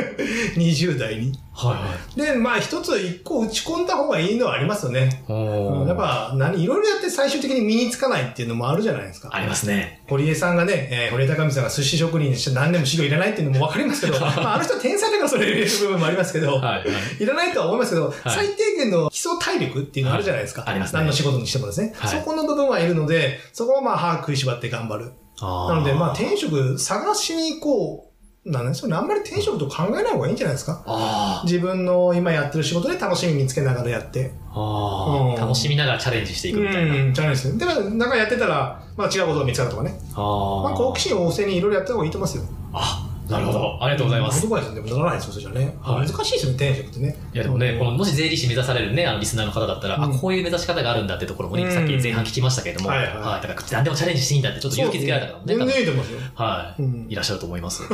[0.56, 1.32] 20代に。
[1.52, 1.70] は
[2.16, 2.32] いはい。
[2.32, 5.24] で、まあ一つ一個打ち込んだ方がいいのはありますよね。
[5.28, 9.30] うんやっぱ、何、いろいろやって最終的に身につかないっていうのもあるじゃないですか。
[9.32, 10.02] ありますね。
[10.08, 17.22] 堀江さんがね、えー堀江貴美さんが寿司職人にして何年も修行いらないっていうのもわかりますけど、まあ、あの人は天才だからそれ入れる部分もありますけど、はいはい。
[17.22, 20.62] いらないとは思いますけど、い最低限の基礎体力っていうのあるじゃないですか。
[20.62, 21.92] はいありますね何の仕事にしてもですね。
[21.96, 25.12] はいそこの部分はいるので、そこはまあ歯食いしばって頑張る。
[25.40, 28.06] ななので、まあ転職探しに行こう。
[28.48, 28.96] なんですよね。
[28.96, 31.42] あんまり転職と考えない方がいいんじゃないですか。
[31.44, 34.32] 自分の今やってる仕事で楽しみ見つけながらやって。
[34.54, 36.94] うん楽しみながらチャレンジしていくみたいな。
[36.94, 37.58] うん、チャレンジする。
[37.58, 39.98] でも、なんかやってたら、まあ違うことが見つかるとかね。
[40.14, 42.44] あーまあ好奇心旺盛にいろいろやった方がいいと思いますよ。
[42.72, 43.78] あ、なるほど。
[43.82, 44.48] ありがとうございますアド。
[44.48, 45.76] バイスにでもならないですよ、それじゃね。
[45.80, 47.16] はい難しいですよね、転職ってね。
[47.34, 53.06] いやでもね、このもし税理士目指されるね、あのリスナーの方だったら、うんあ、こういう目指し方があるんだってところもね、うんさっき前半聞きましたけれども、はいはい
[53.42, 56.20] だから何でもチャレンジしていいんだってちょっと勇気づけられた方もね、全然いいと思いますよ。
[56.34, 57.82] はい、うんいらっしゃると思います。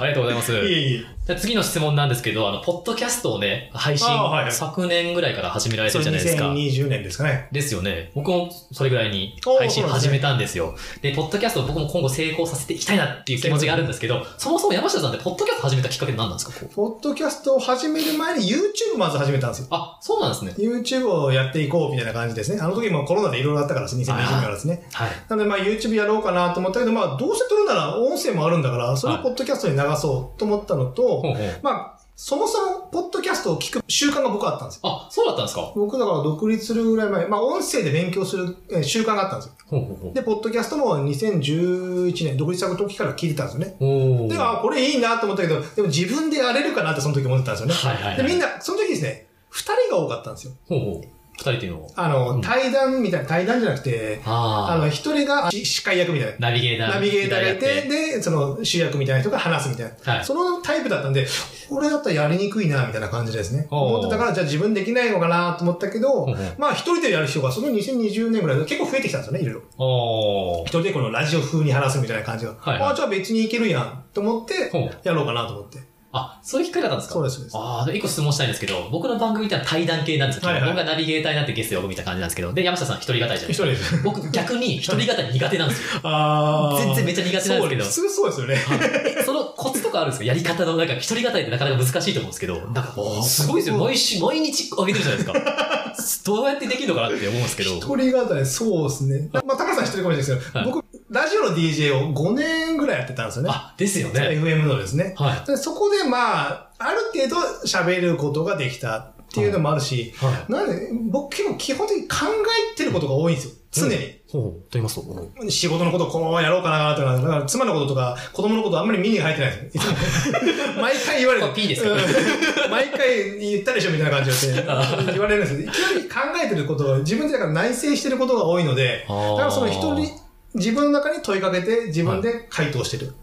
[0.00, 0.52] ありがとうございます。
[0.52, 0.98] いえいえ。
[0.98, 6.44] じゃあ次の質問なんですけど、あの、ポッドキャストをね、配信、あはいはい昨年ぐらいから始められてるじゃないですか。
[6.52, 7.48] 2020年ですかね。
[7.52, 8.10] ですよね。
[8.14, 10.74] 僕もそれぐらいに配信始めたんですよ。
[11.02, 16.52] で、ポッドキャストを僕も今後成功させていきたいなっていう気持ちがあるんですけど、そもそも山下さんってポッドキャスト始めたきっかけ何なんですか？
[16.74, 19.66] ポッドキャストを始める前に YouTube まず始めたんですよ。
[19.70, 20.54] あ、そうなんですね。
[20.56, 22.60] YouTube をやっていこうみたいな感じですね。
[22.60, 24.86] あの時もコロナでいろいろあったからです、2020年からですね。
[24.92, 25.10] はい。
[25.28, 34.88] なのでまあ YouTube やろうかなと思ったけど、まあどうせ撮るなら音声もあるんだから、それをはいポッドキャストに流そうと思ったのと、ほうほうまあ、そもそもポッドキャストを聞く習慣が僕はあったんですよ。
[34.88, 35.62] あ、そうだったんですか？
[35.62, 39.54] ほ僕だから独立するぐらい前、まあ音声で勉強するえー習慣があったんですよ。
[39.70, 40.12] うほうほう。
[40.14, 44.28] で、ポッドキャストも2011年独立した時から聞いてたんですよね。
[44.28, 47.74] で、あ、これいいなと思ったけど、でも自分でやれるかなってその時思ってたんですよね。
[47.74, 50.52] はいはいはいで、みんな、その時ですね、二人が多かったんですよ。
[50.68, 51.17] ほうほう。
[51.38, 51.92] 二人っていうのを。
[51.94, 56.50] あの、うん対談みたいな、対談じゃなくて、ああの、一人がし司会役みたいな。
[56.50, 56.94] ナビゲーター。
[56.94, 60.12] ナビゲーターがいて、で、その主役みたいな人が話すみたいな。
[60.14, 61.26] はいそのタイプだったんで、
[61.68, 63.66] これだったらやりにくいな、みたいな感じですね。
[63.70, 66.26] 思ってたから、じゃあ自分できないのかなと思ったけど
[66.58, 70.64] まあ一人でやる人がその2020年ぐらいで結構増えてきたんですよね、いろいろ。
[70.66, 72.56] 一人でこのラジオ風に話すみたいな感じが。
[72.58, 74.70] はいはいあ、じゃあ別にいけるやん、と思って
[75.04, 75.78] やろうかなと思って。
[76.18, 77.14] あ、そういう機会だったんですか？
[77.14, 77.50] そうです。
[77.54, 83.66] ああ、で一個質問したいんですけど、僕の番組ってのは対談系なんですけど、はいはい僕がナビゲーターになってゲスト呼ぶみたいな感じなんですけど、で、山下さん一人語りじゃないで一すか。
[83.66, 84.02] 人です。
[84.02, 86.00] 僕逆に一人語り苦手なんですよ。
[86.04, 88.54] あ全然めっちゃ苦手なんですけどそう普通そうですよね。
[88.54, 90.24] はいそのコツとかあるんですか？
[90.24, 93.78] やり方の、なんか一人語りってなかなか難しいと思うんですけど、なんかーすごいですよ。
[93.78, 96.24] 毎週、毎日上げてるじゃないですか。
[96.24, 97.70] どうやってできるのかなって思うんですけど。
[97.76, 99.28] 一人語り、そうですね。
[99.32, 103.50] まあ、高橋さん知ってるかもしれないですけど、はい僕、ラジオの DJ を5年ぐらいやってたんですよね。
[103.52, 104.20] あ、ですよね。
[104.20, 105.14] FM のですね。
[105.18, 105.46] はい。
[105.46, 107.36] でそこでまあ、ある程度
[107.66, 110.52] 喋ることができたっていうのもあるし、はい。
[110.52, 112.16] なんで、僕結構基本的に考
[112.72, 113.52] えてることが多いんですよ。
[113.70, 114.18] 常に。
[114.30, 114.42] ほう。
[114.62, 115.50] と言いますと。
[115.50, 119.78] 仕事のことこうやろうかなとか、だから妻のこととか子供のことあんまり耳に入ってないんです
[120.80, 121.52] 毎回言われる。
[121.54, 121.90] P ですか？
[121.92, 121.98] うん
[122.70, 130.06] 毎回言ったでしょみたいな感じであ言われるんですけど、いきなり考えてることが自分でだから内省してることが多いので、だからその一人、
[130.58, 133.14] 自分の中に問いかけて自分で回答してる。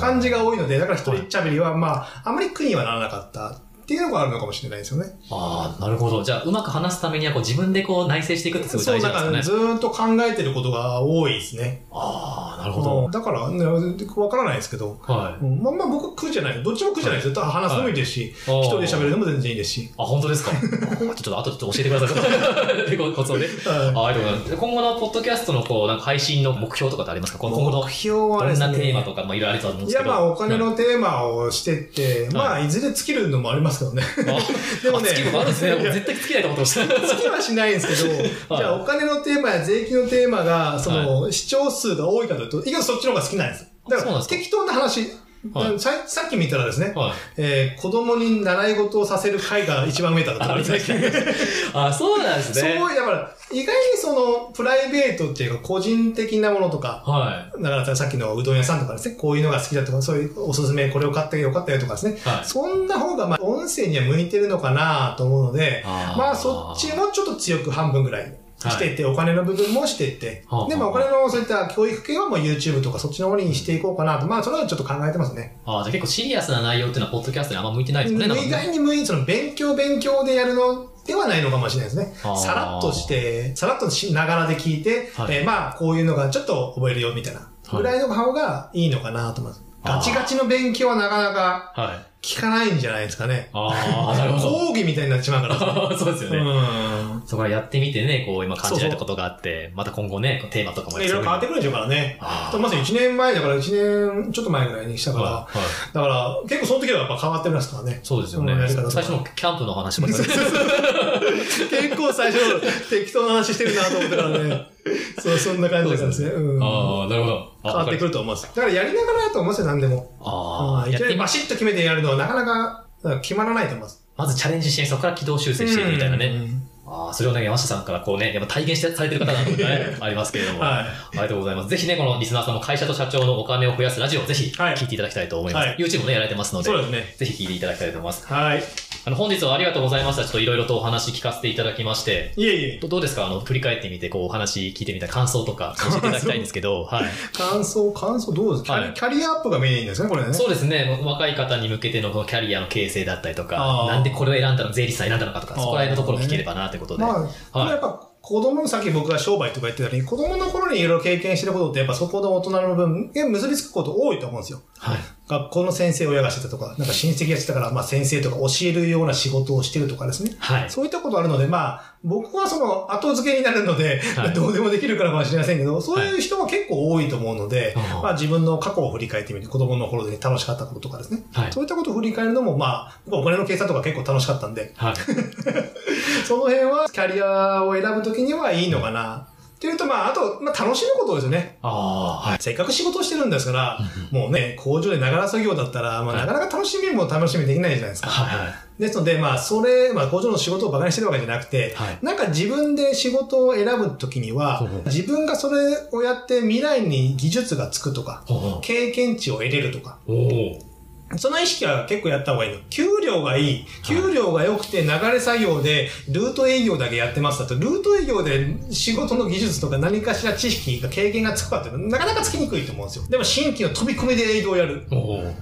[0.00, 5.18] 感じが多いので、だから一人喋りはまあ、あまり苦にはならなかったっていうのがあるのかもしれないですよね。
[5.30, 6.22] ああ、なるほど。
[6.24, 9.62] じゃあ、うまく話すためには、こう、自分でこう、内省していくってすごいそう、大事だからなんですよね。
[9.66, 11.84] ずーっと考えてることが多いですね。
[11.92, 13.10] ああ、なるほうどん。
[13.10, 16.62] だから、ね、わからないですけど、はうんまあまあ僕苦じゃない。
[16.62, 17.34] どっちも苦じゃないですよ。
[17.34, 18.30] ただ話すのもいいですし、い。
[18.30, 19.90] 一人で喋るのも全然いいですし。
[19.98, 20.52] あ、本当ですか？
[20.56, 22.96] あちょっと後でちょっと教えてください。
[23.14, 23.46] コツをね。
[23.66, 24.56] はあありがとうございます。
[24.56, 27.38] 今後のポッドキャストのこう、なんか配信の目標とかってありますか？
[27.38, 28.66] 今後の目標はですね。
[28.66, 30.04] どんなテーマとか、まあいろいろあると思うんですけど。
[30.04, 34.02] いやまあお金のテーマをしてって、まあいずれ尽きるのもありますけどね。
[34.02, 34.38] あ、
[34.82, 35.92] でもねあ月もあるんですね。
[35.92, 37.06] 絶対尽きないと思ってました。
[37.06, 43.66] 尽きはしないんですけど、 はいじゃあお金のテーマや税金のテーマが、その、視聴数が多いかというと、意外とそっちの方が好きなんです。
[43.88, 45.10] だから適当な話、
[45.52, 47.12] はいささっき見たらですね、はい。
[47.36, 50.54] えー子供に習い事をさせる会が一番上だったと
[51.74, 52.78] あ、そうなんですそう、ね。
[52.94, 62.18] だから、意外にその、プライベートっていうか、個人的なものとか、はだからさっきのうどん屋さんとかですね、こういうのが好きだとか、そういうおすすめ、これを買ってよかったよとかですね。
[62.24, 62.28] い。
[62.28, 62.44] はい。
[62.44, 68.34] そんな方が、まあ、音声には向いてるのかなと思うので、あーまあ、そっちもちょっと強く半分ぐらい
[68.70, 75.58] していって、お金の部分もしていってはあ、でもお金のそういった教育系はもう YouTube とかそっちの方にしていこうかなと、まあ、それはちょっと考えてますね。
[75.64, 78.26] あじゃあ結構シリアスな内容っていうのは、ポッドキャストにあんま向いてないですよね。
[78.26, 82.14] 意ね外に向いて、その勉強勉強でやるのではないのかもしれないですね。
[82.36, 89.64] さらっとして、さらっとしながらで聞いて、はいえーまあ、こういうのがちょっと覚えるよみたいな、はいぐらいの方がいいのかなと思います。
[89.82, 92.13] ガチガチの勉強はなかなかはい。
[92.24, 93.50] 聞かないんじゃないですかね。
[93.52, 94.48] ああ、なるほど。
[94.48, 95.58] 講義みたいになっちまうから。
[95.98, 96.38] そうですよね。
[96.38, 97.22] うん。
[97.26, 102.18] そこからやってみてね、こう今感じられたことがあって、また今後ね、テーマとかもいろいろ変わってくるんでしょうからね。
[102.18, 108.00] まず1年前だから1年ちょっと前ぐらいにしたから、はいはいだから結構その時はやっぱ変わってますからね。
[108.02, 110.14] そうですよね最初のキャンプの話もね。
[110.16, 114.74] 結構最初適当な話してるなと思ったからね。
[115.18, 116.30] そう、そんな感じですね。
[116.30, 116.62] うん。
[116.62, 117.52] ああ、なるほど。
[117.62, 118.46] あ変わってくると思います。
[118.54, 120.14] だからやりながらだと思いますよ、何でも。
[120.20, 124.04] ああ、うんいきなりやってみバシッと決めてやるのはなかなかうん決まらないと思います。
[124.16, 126.26] まずチャレンジして、そこから軌道修正していくみたいなね。
[126.26, 126.68] うん。
[126.86, 130.60] ああ、それをね、山下さんからこうね、やっぱ体現してされてる方なのでね、 ありますけれども。
[130.60, 131.68] はいありがとうございます。
[131.68, 135.66] ぜひね、このリスナーさんも会社と社長のお金を増やすラジオをぜひはい聞いていただきたいと思います。
[135.68, 137.14] はい YouTube もね、やられてますので、そうですね。
[137.16, 138.26] ぜひ聞いていただきたいと思います。
[138.32, 138.62] はい。
[139.06, 140.22] あの、本日はありがとうございました。
[140.22, 142.32] ちょっといろいろとお話聞かせていただきまして。
[142.36, 142.78] いえいえ。
[142.80, 143.26] どどうですか？
[143.26, 147.04] あの、振り返ってみて、こう、お話聞いてみた感想とか教えていただきたいんですけど、はい。
[147.36, 150.32] 感想、感想どうですか、はいキャリアアップがメインですね、これね。
[150.32, 151.00] そうですね。
[151.04, 153.56] 若い方に向けてのこのキャリアの形成だったりとか
[153.88, 157.02] なんでこれを選んだの、税理士さん選んだのかとか、そこら辺のところを聞ければなということで。
[157.02, 157.14] まあ、
[157.52, 164.62] これやっぱ子供のさっき僕が商売とか言ってたように、子供の頃にいろいろ経験してることって、やっぱそこの大人の部分で結びつくこと多いと思うんですよ。
[164.78, 164.98] はい。
[165.28, 170.34] 学校の先生親がしてたとか、なんか親戚がしてたから、まあ先生とか教えるような仕事をしてるとかですね。
[170.38, 170.70] はい。
[170.70, 181.22] そういったことあるので、まあ、僕はその後付けになるので、はいどうでもできるからかもしれませんけど、そういう人は結構多いと思うので、はいまあ自分の過去を振り返ってみて、子供の頃で楽しかったこととかですね。
[181.34, 184.94] はいそういったことを振り返るのも、まあ、僕はお金の計算とか結構楽しかったんで、はい。
[186.26, 189.28] その辺はキャリアを選ぶときにはいいのかな。
[189.64, 191.58] っていうと、まあ、あと、まあ、楽しむことですよね。
[191.62, 192.38] ああ、はい。
[192.38, 193.78] せっかく仕事をしてるんですから、
[194.10, 198.10] もうね、工場でながら作業だったら、まあ、はいなかなか楽しみも楽しみできないじゃないですか。
[198.10, 198.38] はい。
[198.46, 198.54] はい。
[198.78, 208.24] ですので、まあ、それ、まあ、工場の仕事を馬鹿にしてるわけじゃなくて、はいなんか自分で仕事を選ぶときには自分がそれをやって未来に技術がつくとか、
[208.62, 210.73] 経験値を得れるとか、お。
[211.18, 212.58] その意識は結構やった方がいいの。
[212.70, 213.66] 給料がいい。
[213.82, 223.06] 給料が良くて流れ作業でルート営業だけやってますだと、ルート営業で仕事の技術とか何かしら知識が経験がつくかっていうのはなかなかつきにくいと思うんですよ。
[223.08, 224.86] でも新規の飛び込みで営業をやる。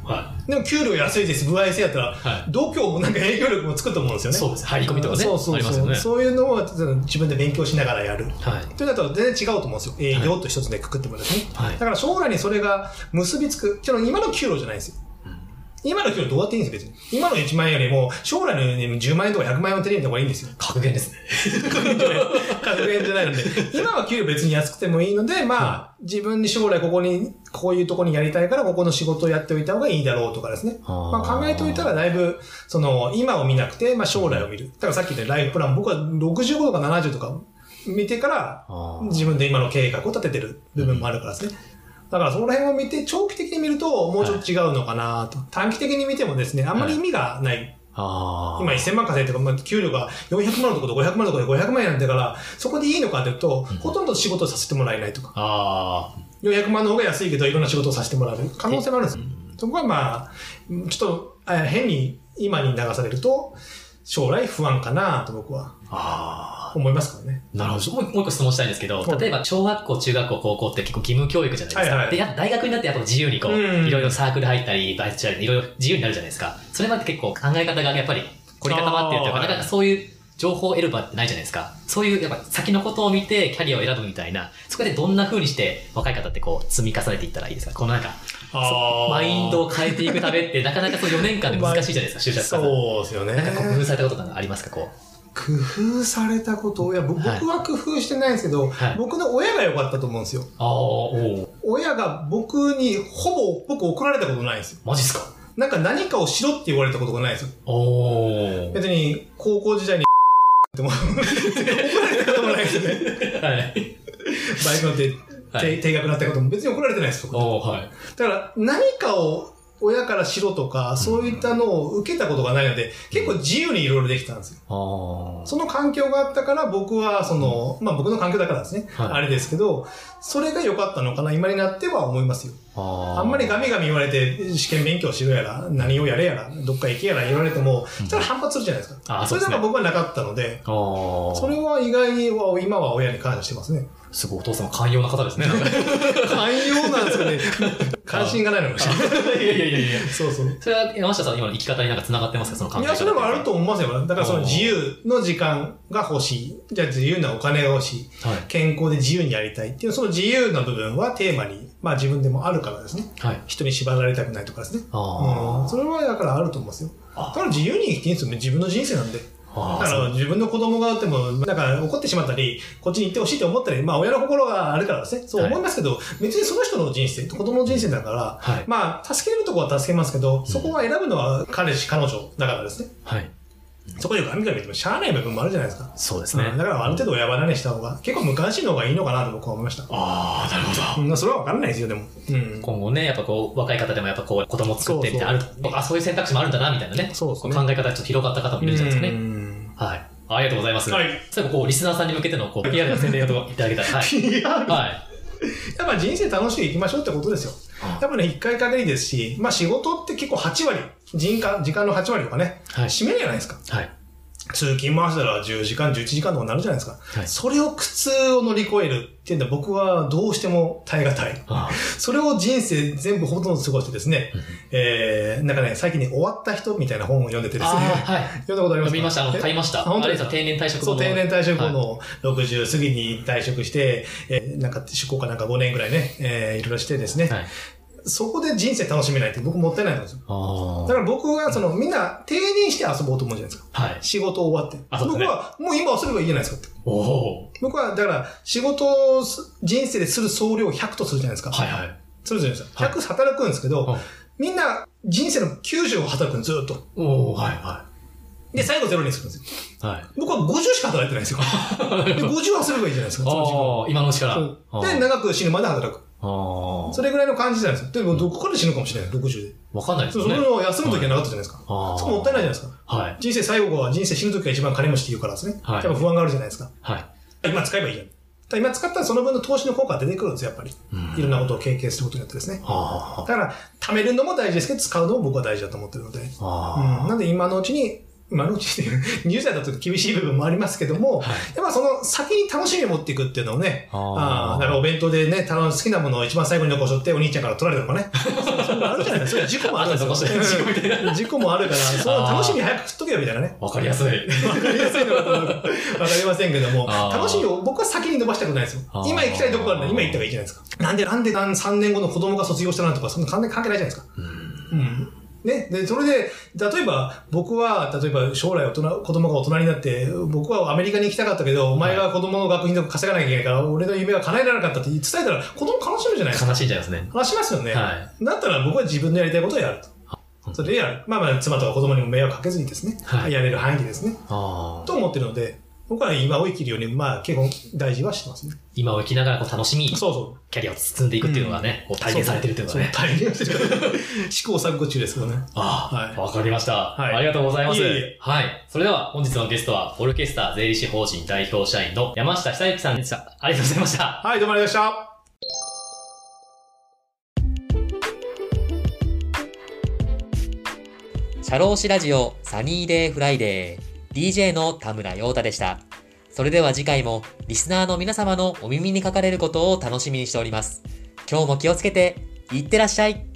[0.05, 4.33] はでも給料安いです、歩合制やったら、はい度胸もなんか営業力もつくと思うんですよい。
[4.35, 4.39] ね。
[4.39, 4.67] そうです。
[4.67, 5.25] 入り込みとかね。
[5.25, 5.89] そうそうそう。
[5.89, 5.95] ね。
[5.95, 6.63] そういうのを
[7.03, 8.27] 自分で勉強しながらやる。
[8.41, 8.75] はい。
[8.75, 9.95] というのと全然違うと思うんですよ。
[9.99, 11.47] 営業と一つでくくってもですね。
[11.55, 13.81] はいだから将来にそれが結びつく。
[13.85, 14.95] 今の給料じゃないんですよ。
[15.85, 17.19] 今の給料どうやっていいんです別に。
[17.19, 20.51] 今の1万円よりも、将来の10万円とか100万円を手に入れた方がいいんですよ。
[20.59, 21.19] 格言ですね。
[22.63, 23.43] 格言じゃないので。
[23.75, 30.79] 今は給料別に安くてもいいので、まあ、自分に将来ここに、こういうところにやりたいから、ここの仕事をやっておいた方がいいだろうとかですね。
[30.87, 34.71] まあ考えておいたらだいぶ、その、今を見なくて、まあ将来を見る。
[34.75, 37.41] だからさっき言ったライフプラン、僕は65とか70とか
[37.87, 38.67] 見てから、
[39.11, 41.59] 自分で今の計画を立ててる部分もあるからですね。
[42.13, 45.39] だからその辺を見て、長期的に見るともうちょっと違うのかなと。
[45.51, 47.79] 短期的に見てもですね、あんまり意味がない。
[47.95, 48.63] あー。
[48.63, 59.25] 今1000万稼いでまあ、給料が400万のところと500万のところで500万円なんだから、そこでいいのかというと、ほとんど仕事をさせてもらえないとか、あ400万の方が安いけど、いろんな仕事をさせてもらう可能性もあるんですよ。
[59.57, 60.33] そこはまあ、
[60.91, 63.55] ちょっと、あ変に今に流されると、
[64.05, 66.59] 将来不安かなと僕はあ。
[66.59, 67.43] あ思いますからね。
[67.55, 67.59] あ。
[67.59, 67.93] なるほど。
[67.93, 71.97] もうもう一個質問したいんですけど、はい例えば小学校、中学校、高校って結構義務教育じゃないですか。
[71.97, 76.57] はいはいで、やっぱ大学になってやっぱ自由にこう、うんいろいろサークル入ったり、バイトしたり、いろいろ自由になるじゃないですか。
[76.73, 78.23] それまで結構考え方がやっぱり
[78.61, 80.09] 凝り固まってるというか、なかなかそういう
[80.39, 81.75] 情報を得る場ってないじゃないですか。
[81.87, 87.75] そういう、やっぱ先のことを見てキャリアを選ぶみたいな、そこでどんな風にして若い方ってこう積み重ねていったらいいですか？
[87.75, 88.11] このなんか、
[89.11, 92.45] マインドを変えていくためってなかなかそう4年間で難しいじゃないですか、就職。
[92.63, 93.35] そうですよね。
[93.35, 95.12] なんか工夫されたこととかありますかこう？
[95.35, 95.53] 工
[96.01, 96.93] 夫されたこと？
[96.93, 100.43] いや、ぼ僕はいは工夫してないんですけど、はい僕の親が良かったと思うんですよ。
[100.59, 103.31] ああ、おー親が僕にほ
[103.67, 104.81] ぼ僕怒られたことないんですよ。
[104.85, 105.33] マジっすか？
[105.57, 107.51] なんか何かをしろって言われたことがないんですよ。
[108.75, 110.05] 別に高校時代に
[110.73, 110.97] っても怒
[111.63, 112.89] られたこともないですよね。
[113.43, 113.97] はい。
[114.65, 115.15] バイク乗って
[115.53, 117.33] はい定定額になったことも別に怒られてないですよ。
[117.33, 117.91] 僕はい。
[118.17, 119.52] だから何かを
[119.83, 124.61] 親からしろとか、そういったのを受けたことがないので、結構自由にいろいろできたんですよ。
[124.69, 129.87] あその環境があったから僕は、その、まあ僕の環境だからですね、はいあれですけど、
[130.21, 132.53] それが良かったのかな、今になっては思いますよ。
[132.77, 133.21] あ。
[133.21, 139.19] あんまりガミガミ言われて、試験勉強しろやら、何をやれやら、どっか行けやら言われても、それは反発するじゃないですか。
[139.19, 143.87] うですねそれなんか僕はなかったので、それは意外には今は親に感謝してますね。
[144.13, 145.47] すごいお父様寛容な方ですね。
[146.29, 147.92] 寛容なんですかね。
[148.05, 149.45] 関心がないのかもしれない。
[149.45, 150.01] いやいやいやいや。
[150.09, 150.57] そうそう。
[150.61, 152.57] それは山下さんの今の生き方になんか繋がってますか？
[152.57, 154.07] その考え方いや、それもあると思いますよ。
[154.07, 156.61] だからその自由の時間が欲しい。
[156.73, 158.11] じゃあ自由なお金が欲しい。
[158.27, 158.39] はい。
[158.49, 163.05] 健康で自由にやりたいっていう、その自由な部分はテーマに、まあ自分でもあるからですね。
[163.21, 163.41] はい。
[163.47, 164.83] 人に縛られたくないとかですね。
[164.93, 165.69] あうん。
[165.69, 166.91] それはだからあると思いますよ。
[167.15, 168.37] だから自由に生きていいんですよね。
[168.37, 169.21] 自分の人生なんで。
[169.55, 169.79] あ。
[169.83, 175.27] だから自分の子供があっても、なんか怒ってしまったり、こっちに行ってほしいと思ったり、まあ親の心があるからですね。
[175.27, 178.65] そう思いますけど、別にその人の人生、子供の人生だから、はい。
[178.67, 182.89] まあ助けるところは助けますけど、そこは選ぶのは彼氏、彼女だからですね。
[183.05, 183.31] はい。
[183.99, 185.93] そこでガミガミ言ってもしゃあない部分もあるじゃないですか。
[185.97, 186.45] そうですね。
[186.45, 189.85] うんだからある程度親離れした方が、結構無関心の方がいいのかなと僕は思いました。
[189.91, 191.09] ああ、なるほど。
[191.09, 192.03] うん、それは分かんないですよ、でも。
[192.31, 192.61] うん。
[192.63, 197.11] 今後ね、やっぱこう、若い方でもやっぱこう、子供作ってみたいな、あそる、あ、そういう選択肢もあるんだな、みたいなね。
[197.13, 199.19] そうですねこ考え方がちょっと広がった方もいるんじゃないですかうね。
[199.19, 200.07] んはい。
[200.29, 200.91] ありがとうございます。
[200.91, 201.07] はい。
[201.31, 203.89] 最後、こう、リスナーさんに向けての、こう、PR の宣伝をいただけたら。
[203.89, 204.43] はい。
[204.43, 205.13] はい。
[205.79, 207.53] やっぱ人生楽しく生きましょうってことですよ。
[208.01, 210.79] やっぱね、一回限りですし、まあ仕事って結構8割、
[211.15, 212.85] 人間、時間の8割とかね、はい。
[212.87, 213.59] 占めるじゃないですか。
[213.69, 213.91] はい。
[214.55, 216.99] 通勤回したら10時間、11時間とかになるじゃないですか。
[217.01, 221.43] はいそれを苦痛を乗り越えるっていうんで僕はどうしても耐え難い。
[221.47, 224.33] あそれを人生全部ほとんど過ごしてですね、
[224.73, 228.41] えー、なんかね、最近ね、終わった人みたいな本を読んでてですね、はい。
[228.49, 228.91] 読んだことありますか？
[228.91, 229.23] 読みました。
[229.23, 229.81] あの、買いました。
[229.81, 230.29] あ本当ですか？
[230.31, 232.01] 定年退職後そう、の定年退職後はいの
[232.35, 237.47] 60過ぎに退職して、えーなんか出向かなんか5年ぐらいね、えーいろいろしてですね、はい。
[238.05, 240.21] そこで人生楽しめないって僕もったいないんですよ。
[240.27, 243.65] あだから僕はそのみんな定年して遊ぼうと思うじゃないですか。
[243.73, 243.83] あ。
[243.83, 243.99] はい。
[244.01, 244.77] 仕事終わって。
[244.77, 246.69] ね僕はもう今遊べばいいじゃないですかって。
[247.61, 251.51] 僕はだから仕事をす人生でする総量を100とするじゃないですか。
[251.51, 251.99] はいはい。
[252.25, 252.85] するじゃないですか。
[252.85, 254.01] はい100働くんですけど、はい
[254.39, 256.89] みんな人生の90を働くんずっと。
[256.97, 257.87] おおはいは
[258.53, 259.91] で、最後ゼロにするんですよ。
[259.91, 259.95] い。
[259.95, 260.05] はい。
[260.17, 261.39] 僕は50しか働いてないんですよ。
[262.05, 264.35] で、50遊べばいいじゃないですか、その時間ああ、今のうちから。
[264.35, 266.01] そうあーで、長く死ぬまで働く。
[266.23, 266.93] ああ。
[266.93, 267.91] それぐらいの感じなんですよ。
[267.91, 269.55] でも、どこから死ぬかもしれない、60で。
[269.73, 270.25] わかんないですね。
[270.25, 271.61] それを休む時はなかったじゃないですか。
[271.67, 271.99] ああ。
[271.99, 272.97] そこもったいないじゃないですか。
[272.97, 273.17] はい。
[273.19, 275.61] 人生最後は人生死ぬ時が一番金持ちって言うからですね。
[275.63, 276.71] はいやっぱ不安があるじゃないですか。
[276.81, 277.05] はい。
[277.49, 278.07] 今使えばいいじゃん。
[278.59, 280.75] 今使ったらその分の投資の効果が出てくるんですよ、やっぱり。
[280.93, 282.61] うんいろんなことを経験することによってですね。
[282.65, 286.21] あだから、貯めるのも大事ですけど、使うのも僕は大事だと思ってるので。
[286.41, 286.75] あ。
[286.79, 287.09] あうん。
[287.09, 298.11] なんで今のうちに、今のうちって いう、20代だと厳しい部分もありますけども、はいやっぱその先に楽しみを持っていくっていうのをね、あーああ、だからお弁当でね、楽好きなものを一番最後に残しとってお兄ちゃんから取られるとかね。
[298.17, 299.47] そういうのあるじゃないですか。
[299.47, 301.15] 事故もあるんですよ。
[301.15, 303.57] 事故もあるから、その楽しみ早く食っとけよみたいなね。
[303.61, 303.65] あ。
[303.65, 304.07] わかりやすい。
[304.07, 305.63] わかりやすいのかわか
[306.19, 310.63] りませんけども、楽しみを僕は先に伸ばしたくないですよ今行きたいとこからね、今行った方がいいじゃないですか。
[310.79, 314.07] なんで、なんで何3年後の子供が卒業したなんとか、そんな関係関係ないじゃないですか。
[314.73, 314.79] うん。
[314.79, 315.22] うん。
[315.45, 315.69] ね。
[315.71, 326.51] で、それで、例えば、僕は、例えば将来大人、子供が大人になって、僕はアメリカに行きたかったけど、お前が子供の学費とか稼がなきゃいけないから、俺の夢が叶えられなかったって伝えたら、子供悲しむじゃないですか。
[326.51, 327.09] 悲しいんじゃないですね。
[327.13, 327.73] 話しますよね。
[327.75, 329.93] はだったら僕は自分のやりたいことをやると。
[330.53, 331.05] それでやる。
[331.07, 334.87] まあまあ、妻とか子供にも迷惑かけずにですね、はいやれる範囲でですね、ああ。
[334.87, 335.61] と思ってるので、
[335.93, 338.55] 僕は今を生きるように、まあ結構大事はしてますね。
[338.75, 340.41] 今を生きながらこう楽しみ、そうそう。
[340.51, 342.91] キャリアを進んでいくっていうのがね、こう体現されてるっていうのがね。
[342.95, 344.01] そう体現してる。
[344.31, 345.37] 試行錯誤中ですけどね。
[345.55, 347.81] ああ、はいわかりました、はいありがとうございます。
[347.83, 348.65] いえいえはい。
[348.69, 353.37] それでは本日のゲストは、オルケスター税理士法人代表社員の山下久之さんでした。
[353.39, 354.05] ありがとうございました。
[354.25, 355.05] はい、どうもありがとうございまし
[361.43, 361.49] た。
[361.51, 365.81] 社労士ラジオサニーデイフライデー DJ の田村陽太でした。
[366.31, 370.83] それでは次回もリスナーの皆様のお耳にかかれることを楽しみにしております。
[371.31, 372.17] 今日も気をつけて、
[372.53, 373.27] いってらっしゃい